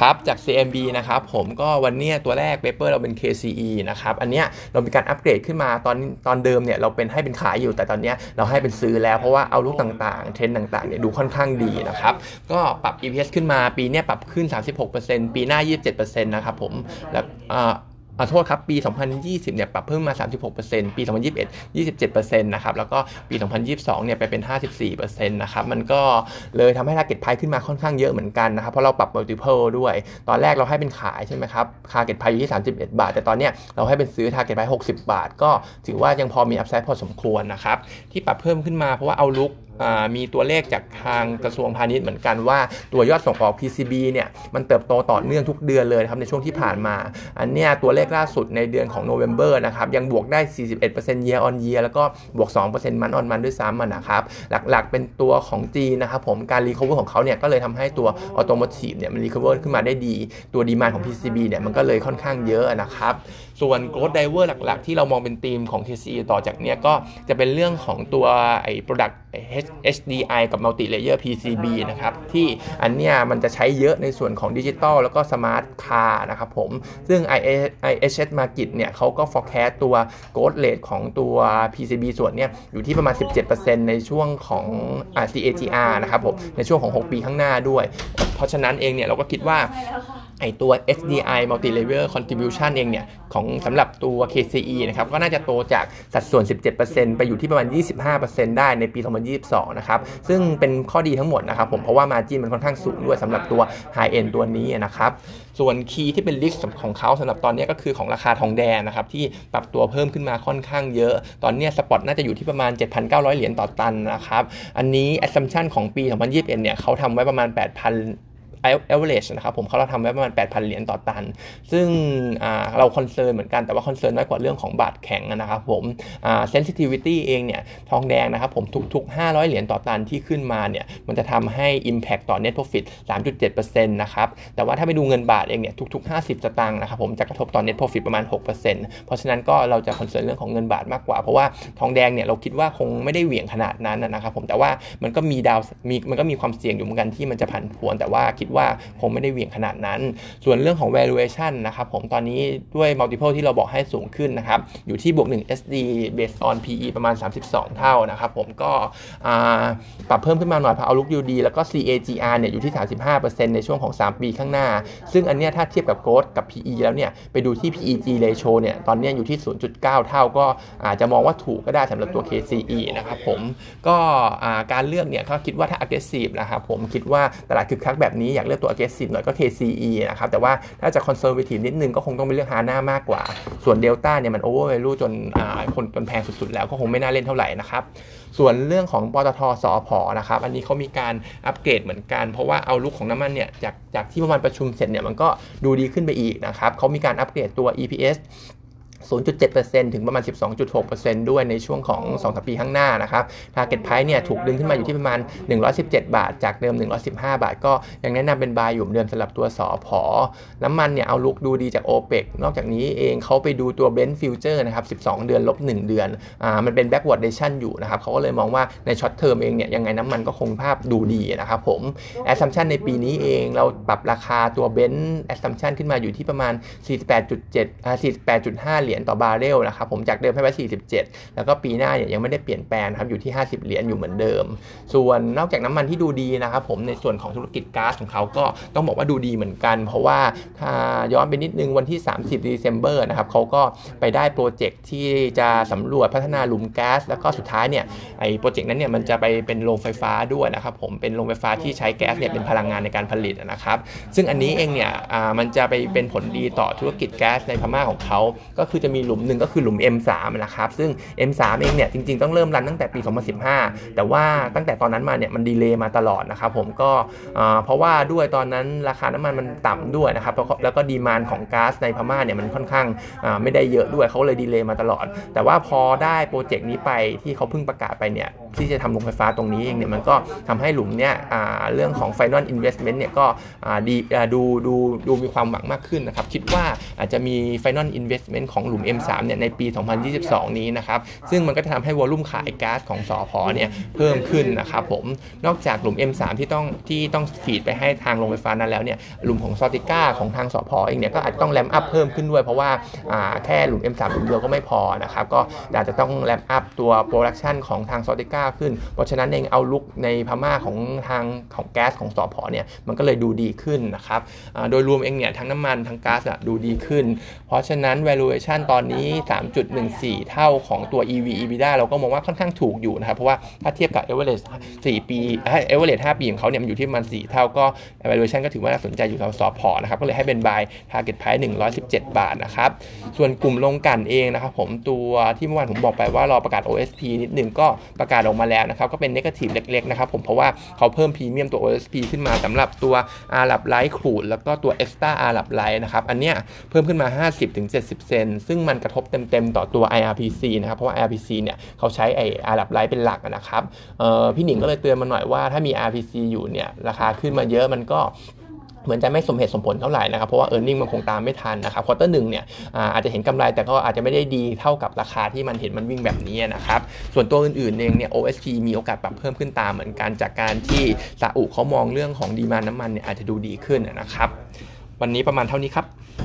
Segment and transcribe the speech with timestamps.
[0.00, 12.14] ครับจาก CMB นะครับผมก็วันนี้ตัวแรกเปเปอร์เราเป็น KCE นะครับอันเนี้ยเรามีการอัปเกรดขึ้นมาตอนตอนเดิมเนี่ยเราเป็นให้เป็นขายอยู่แต่ตอนเนี้ยเราให้เป็นซื้อแล้วเพราะว่าเอาลุกต่างๆ เทรนด์ต่างๆเนี่ยดูค่อนข้างดีนะครับ
[12.52, 14.46] ก็ปรับ EPS ขึ้นมาปีเนี้ยปรับขึ้น
[14.90, 15.58] 36%ปีหน้า
[15.96, 16.72] 27%นะครับผม
[17.12, 17.74] แล้วอ่า
[18.18, 18.76] ขอโทษครับ ปี
[19.16, 20.14] 2020 เนี่ย ปรับเพิ่มมา
[20.54, 22.98] 36%ปี 2021 27%นะครับ แล้วก็
[23.28, 23.34] ปี
[23.70, 24.42] 2022 เนี่ย ไปเป็น
[24.86, 26.00] 54%นะครับ มันก็
[26.56, 29.94] เลยทำให้ target price ขึ้นมาค่อนข้างเยอะเหมือนกันนะครับ เพราะเราปรับ multiple ด้วย
[30.28, 35.50] ตอนแรกเราให้เป็นขายใช่ไหมครับ target price อยู่ที่ 31 บาท แต่ตอนเนี้ยเราให้เป็นซื้อ target price 60 บาท ก็
[35.86, 37.76] ถือว่ายังพอมี upside พอสมควรนะครับ
[38.12, 39.52] ที่ปรับเพิ่มขึ้นมาเพราะว่าเอาลุก
[40.16, 42.58] มีตัวเลขจากทางกระทรวงพาณิชย์เหมือนกันว่า
[42.92, 46.96] ตัวยอดส่งออก PCB เนี่ยมันเติบโตต่อเนื่องทุกเดือนเลยครับในช่วงที่ผ่านมา
[47.38, 50.40] อันเนี้ยตัวเลขล่าสุดในเดือนของโนเวม ber นะครับยังบวกได้
[50.82, 52.02] 41% year on year แล้วก็
[52.36, 54.22] บวก 2% month on month ด้วยซ้ำนะครับ
[54.70, 60.16] หลักๆเป็นตัวของจีนนะครับผมการ recover ของเขาเนี่ยก็เลยทำให้ตัว automotive เนี่ยมัน recover ขึ้นมาได้ดี
[60.54, 63.14] ตัว demand ของ PCB เนี่ยมันก็เลยค่อนข้างเยอะนะครับ
[63.60, 66.92] ส่วน growth driver หลักๆ ที่เรามองเป็นธีมของ TCE ต่อจากเนี้ยก็
[67.28, 68.26] จะเป็นเรื่องของตัว
[68.62, 69.14] ไอ้ product
[69.96, 72.46] HDI กับ multi layer PCB นะครับ ที่
[72.82, 76.70] อันเนี้ยมันจะใช้เยอะในส่วนของดิจิตอลแล้วก็ smart car นะครับผม
[77.08, 79.94] ซึ่ง IHS Market เนี่ยเขาก็ forecast ตัว
[80.36, 81.34] growth rate ของตัว
[81.74, 83.14] PCB ส่วนเนี้ยอยู่ที่ประมาณ
[83.52, 84.66] 17%ในช่วงของ
[85.32, 87.84] CAGR นะครับผม ในช่วงของ 6 ปีข้างหน้าด้วย
[88.36, 89.58] เพราะฉะนั้นเองเนี่ยเราก็คิดว่า
[90.40, 95.84] ไอตัว SDI multi level contribution เองเนี่ย ของสำหรับตัว KCE นะครับ ก็น่าจะโตจาก
[96.14, 96.44] สัดส่วน
[96.80, 97.66] 17%ไปอยู่ที่ประมาณ
[98.12, 99.00] 25%ได้ในปี
[99.38, 103.60] 2022 นะครับ ซึ่งเป็นข้อดีทั้งหมดนะครับผมเพราะว่า margin มันค่อนข้างสูงด้วยสำหรับตัว
[103.96, 105.10] high end ตัวนี้นะครับ
[105.58, 112.70] ส่วน key ที่เป็น risk ของเขาสำหรับตอนนี้ก็คือของราคาทองแดงนะครับ ที่ปรับตัวเพิ่มขึ้นมาค่อนข้างเยอะ ตอนนี้ spot น่าจะอยู่ที่ประมาณ
[113.04, 114.42] 7,900 เหรียญต่อตันนะครับ
[114.78, 118.25] อันนี้ assumption ของปี 2021 เนี่ยเขาทำไว้ประมาณ 8,000
[118.92, 121.24] average นะครับผมเขาเราทำไว้ประมาณ 8,000 เหรียญต่อตัน
[121.72, 121.86] ซึ่ง
[122.78, 125.82] เรา concern เหมือนกันแต่ว่า concern น้อยกว่าเรื่องของบาทแข็งนะครับผม
[126.52, 128.64] sensitivity เองเนี่ยทองแดงนะครับผม
[128.94, 141.44] ทุกๆ 500 เหรียญต่อตันที่ขึ้นมาเนี่ยมันจะทำให้ impact ต่อ net profit 3.7%นะครับแต่ว่าถ้าไปดูเงินบาทเองเนี่ยทุกๆ 50 สตางค์นะครับผมจะกระทบต่อ net profit ประมาณ 6%เพราะฉะนั้นก็เราจะคอนเซิร์นเรื่องของเงินบาทมากกว่า เพราะว่า
[141.78, 144.70] ทองแดงเนี่ยเราคิดว่าคงไม่ได้เหวี่ยงขนาดนั้นนะครับผมแต่ว่า
[145.02, 148.66] มันก็มีดาวมีมันก็มีความเสี่ยงอยู่เหมือนกันที่มันจะผันผวนแต่ว่าคิดว่า
[149.00, 150.00] คงไม่ได้เหวี่ยงขนาดนั้น
[150.44, 152.40] ส่วนเรื่องของ valuation นะครับผมตอนนี้
[152.76, 155.74] ด้วย multiple ที่เราบอกให้สูงขึ้นนะครับ อยู่ที่บวก 1 SD
[156.18, 157.14] based on PE ประมาณ
[157.46, 158.72] 32 เท่านะครับผมก็
[160.08, 162.72] ปรับเพิ่มขึ้นมาหน่อยพอเอาลุกยูดีแล้วก็ CAGR เนี่ยอยู่ที่
[163.14, 164.66] 35%ในช่วงของ 3 ปีข้างหน้า
[165.12, 170.46] ซึ่งอันเนี้ยถ้าเทียบกับ growth กับ PE แล้วเนี่ยไปดูที่ PEG ratio เนี่ยตอนนี้อยู่ที่ 0.9 เท่าก็
[170.84, 173.40] อาจจะมองว่าถูกก็ได้สำหรับตัว KCE นะครับผม
[173.86, 173.96] ก็
[174.72, 183.22] การเลือกเนี่ยเขาคิดว่าถ้า aggressive นะครับผมคิดว่าตลาดคึกคักแบบนี้อยากเลือกตัว aggressive หน่อยก็ KCE นะครับ แต่ว่าถ้าจะ conservative นิดนึงก็คงต้องไปเลือกฮาน่ามากกว่า
[183.64, 185.12] ส่วน Delta เนี่ยมัน over value จน
[185.74, 187.82] คนจนแพงสุดๆ แล้วก็คงไม่น่าเล่นเท่าไหร่นะครับ
[188.38, 191.14] ส่วนเรื่องของปตทสอพอนะครับ อันนี้เขามีการ
[191.46, 195.28] อัปเกรดเหมือนกัน เพราะว่าเอาลุกของน้ำมันเนี่ยจากจากที่ประมาณประชุมเสร็จเนี่ยมันก็
[195.64, 198.16] ดูดีขึ้นไปอีกนะครับเขามีการอัปเกรดตัว EPS
[199.10, 200.22] 0.7%ถึงประมาณ
[200.76, 203.24] 12.6%ด้วยในช่วงของ2-3ปีข้างหน้านะครับ
[203.54, 205.18] Target Price เนี่ยถูกดึงขึ้นมาอยู่ที่ประมาณ
[205.66, 206.74] 117 บาท จากเดิม
[207.08, 207.72] 115 บาท ก็
[208.04, 210.02] ยังแนะนำเป็นบายอยู่เดิมสำหรับตัวสอพอ
[210.64, 216.08] น้ำมันเนี่ยเอาลุกดูดีจาก OPEC นอกจากนี้เองเขาไปดูตัว Brent Future นะครับ 12 เดือนลบ 1 เดือน
[216.42, 221.80] อ่า มันเป็น backwardation อยู่นะครับเขาก็เลยมองว่าใน short term เองเนี่ยยังไงน้ำมันก็คงภาพดูดีนะครับผม
[222.32, 225.00] assumption ในปีนี้เองเราปรับราคาตัว Brent
[225.32, 226.52] assumption ขึ้นมาอยู่ที่ประมาณ
[227.18, 227.96] 48.7อ่า
[228.80, 230.52] 48.5 เหรียญต่อบาร์เรลนะครับผมจากเดิมให้ไว้
[230.92, 234.44] 47 แล้วก็ปีหน้าเนี่ยยังไม่ได้เปลี่ยนแปลงครับอยู่ที่ 50 เหรียญอยู่เหมือนเดิม
[234.94, 240.18] ส่วนนอกจากน้ำมันที่ดูดีนะครับผมในส่วนของธุรกิจก๊าซของเขาก็ต้องบอกว่าดูดีเหมือนกัน เพราะว่า
[240.60, 240.72] ถ้า
[241.12, 243.62] ย้อนไปนิดนึงวันที่ 30 December นะครับเขาก็
[244.00, 245.06] ไปได้โปรเจกต์ที่
[245.38, 247.84] จะสำรวจพัฒนาหลุมแก๊สแล้วก็สุดท้ายเนี่ย
[248.20, 253.78] ไอ้โปรเจกต์นั้นเนี่ยมันจะไปเป็นโรงไฟฟ้าด้วยนะครับผมเป็นโรงไฟฟ้าที่ใช้แก๊สเนี่ยเป็นพลังงานในการผลิตนะครับ
[254.16, 254.92] ซึ่งอันนี้เองเนี่ย
[255.38, 258.20] มันจะไปเป็นผลดีต่อธุรกิจแก๊สในพม่าของเขา
[258.58, 260.10] ก็คือจะมีหลุมหนึ่งก็คือหลุม M3
[260.44, 260.90] นะครับซึ่ง
[261.28, 263.00] M3 เองเนี่ยจริงๆต้องเริ่มรันตั้งแต่ปี
[263.46, 264.24] 2015 แต่ว่า
[264.54, 266.90] ตั้งแต่ตอนนั้นมาเนี่ยมันดีเลย์มาตลอดนะครับผมก็
[267.64, 272.86] เพราะว่าด้วยตอนนั้นราคาน้ำมันมันต่ำด้วยนะครับแล้วก็ดีมานของก๊าซในพม่าเนี่ยมันค่อนข้าง
[273.42, 275.04] ไม่ได้เยอะด้วยเขาเลยดีเลย์มาตลอด
[275.34, 276.90] แต่ว่าพอได้โปรเจกต์นี้ไป
[277.22, 278.28] ที่เขาเพิ่งประกาศไปเนี่ย
[278.58, 280.14] ที่จะทำโรงไฟฟ้าตรงนี้เองเนี่ยมันก็
[280.48, 281.14] ทำให้หลุมเนี่ย
[281.74, 283.26] เรื่องของ Final Investment เนี่ยก็
[283.88, 283.96] ดี
[284.34, 284.74] ดูดู
[285.08, 286.64] ดูมีความหวังมากขึ้นนะครับคิดว่า
[286.98, 289.66] อาจจะมี Final Investment ของหลุมุ่ม M3 เนี่ยในปี
[290.12, 291.00] 2022 นี้นะครับ
[291.30, 295.04] ซึ่งมันก็จะทำให้วอลุ่มขายก๊าซของสอพอเนี่ยเพิ่มขึ้นนะครับผม
[295.46, 300.78] นอกจากหลุม M3 ที่ต้องที่ต้องฟีดไปให้ทางโรงไฟฟ้านั้นแล้วเนี่ยหลุมของซอติก้าของทางสผ.
[300.88, 302.70] เองเนี่ยก็อาจจะต้อง ramp up เพิ่มขึ้นด้วยเพราะว่า
[303.12, 305.40] อ่าแค่หลุม M3 หลุมเดียวก็ไม่พอนะครับก็
[305.74, 310.76] อาจจะต้อง ramp up ตัว production ของทางซอติก้าขึ้น เพราะฉะนั้นเอง outlook ในพม่าของ
[311.08, 311.24] ทาง
[311.54, 314.20] ของแก๊สของสอพอเนี่ยมันก็เลยดูดีขึ้นนะครับ
[314.70, 317.04] โดยรวมเองเนี่ยทั้งน้ำมันทั้งก๊าซอะดูดีขึ้น
[317.46, 319.06] เพราะฉะนั้น valuation ตอนนี้
[319.68, 327.64] 3.14 เท่าของตัว EV EBITDA เราก็มองว่าค่อนข้างถูกอยู่นะครับ เพราะว่าถ้าเทียบกับ average 4 ปีเอ้ย average 5ปีของเขาเนี่ยมันอยู่ที่ประมาณ 4 เท่าก็
[328.10, 331.40] valuation ก็ถือว่าน่าสนใจอยู่สำหรับสอพอนะครับ ก็เลยให้เป็น buy target price
[331.78, 332.70] 117 บาทนะครับ
[333.16, 335.08] ส่วนกลุ่มโรงกลั่นเองนะครับผมตัว
[335.38, 337.66] ที่เมื่อวานผมบอกไปว่ารอประกาศ OSP นิดนึงก็
[338.00, 342.94] ประกาศออกมาแล้วนะครับ ก็เป็น negative เล็กๆนะครับผมเพราะว่าเขาเพิ่มพรีเมียมตัว OSP ขึ้นมาสำหรับตัว
[343.36, 346.36] Arab light crude แล้วก็ตัว extra อาหรับไลท์นะครับอันเนี้ย
[346.70, 347.08] เพิ่มขึ้นมา
[347.58, 353.62] 50-70 เซนต์ซึ่งมันกระทบเต็มๆต่อตัว IRPC นะครับเพราะว่า IRPC เนี่ยเขาใช้ไอArab light เป็นหลักนะครับ
[354.36, 358.00] พี่หนิงก็เลยเตือนมาหน่อยว่าถ้ามี RPC อยู่เนี่ยราคาขึ้นมาเยอะมันก็
[358.84, 362.44] เหมือนจะไม่สมเหตุสมผลเท่าไหร่นะครับเพราะว่า e a r n i n g มันคงตามไม่ทันนะครับ quarter หนึ่งเนี่ย
[362.76, 366.80] อาอาจจะเห็นกำไรแต่ก็อาจจะไม่ได้ดีเท่ากับราคาที่มันเห็นมันวิ่งแบบนี้นะครับ
[367.14, 370.84] ส่วนตัวอื่นๆเองเนี่ย OSP มีโอกาสปรับเพิ่มขึ้นตามเหมือนกันจากการที่
[371.20, 374.28] ซาอุเขามองเรื่องของ demand น้ำมันเนี่ยอาจจะดูดีขึ้นนะครับ
[375.00, 375.86] วันนี้ประมาณเท่านี้ครับ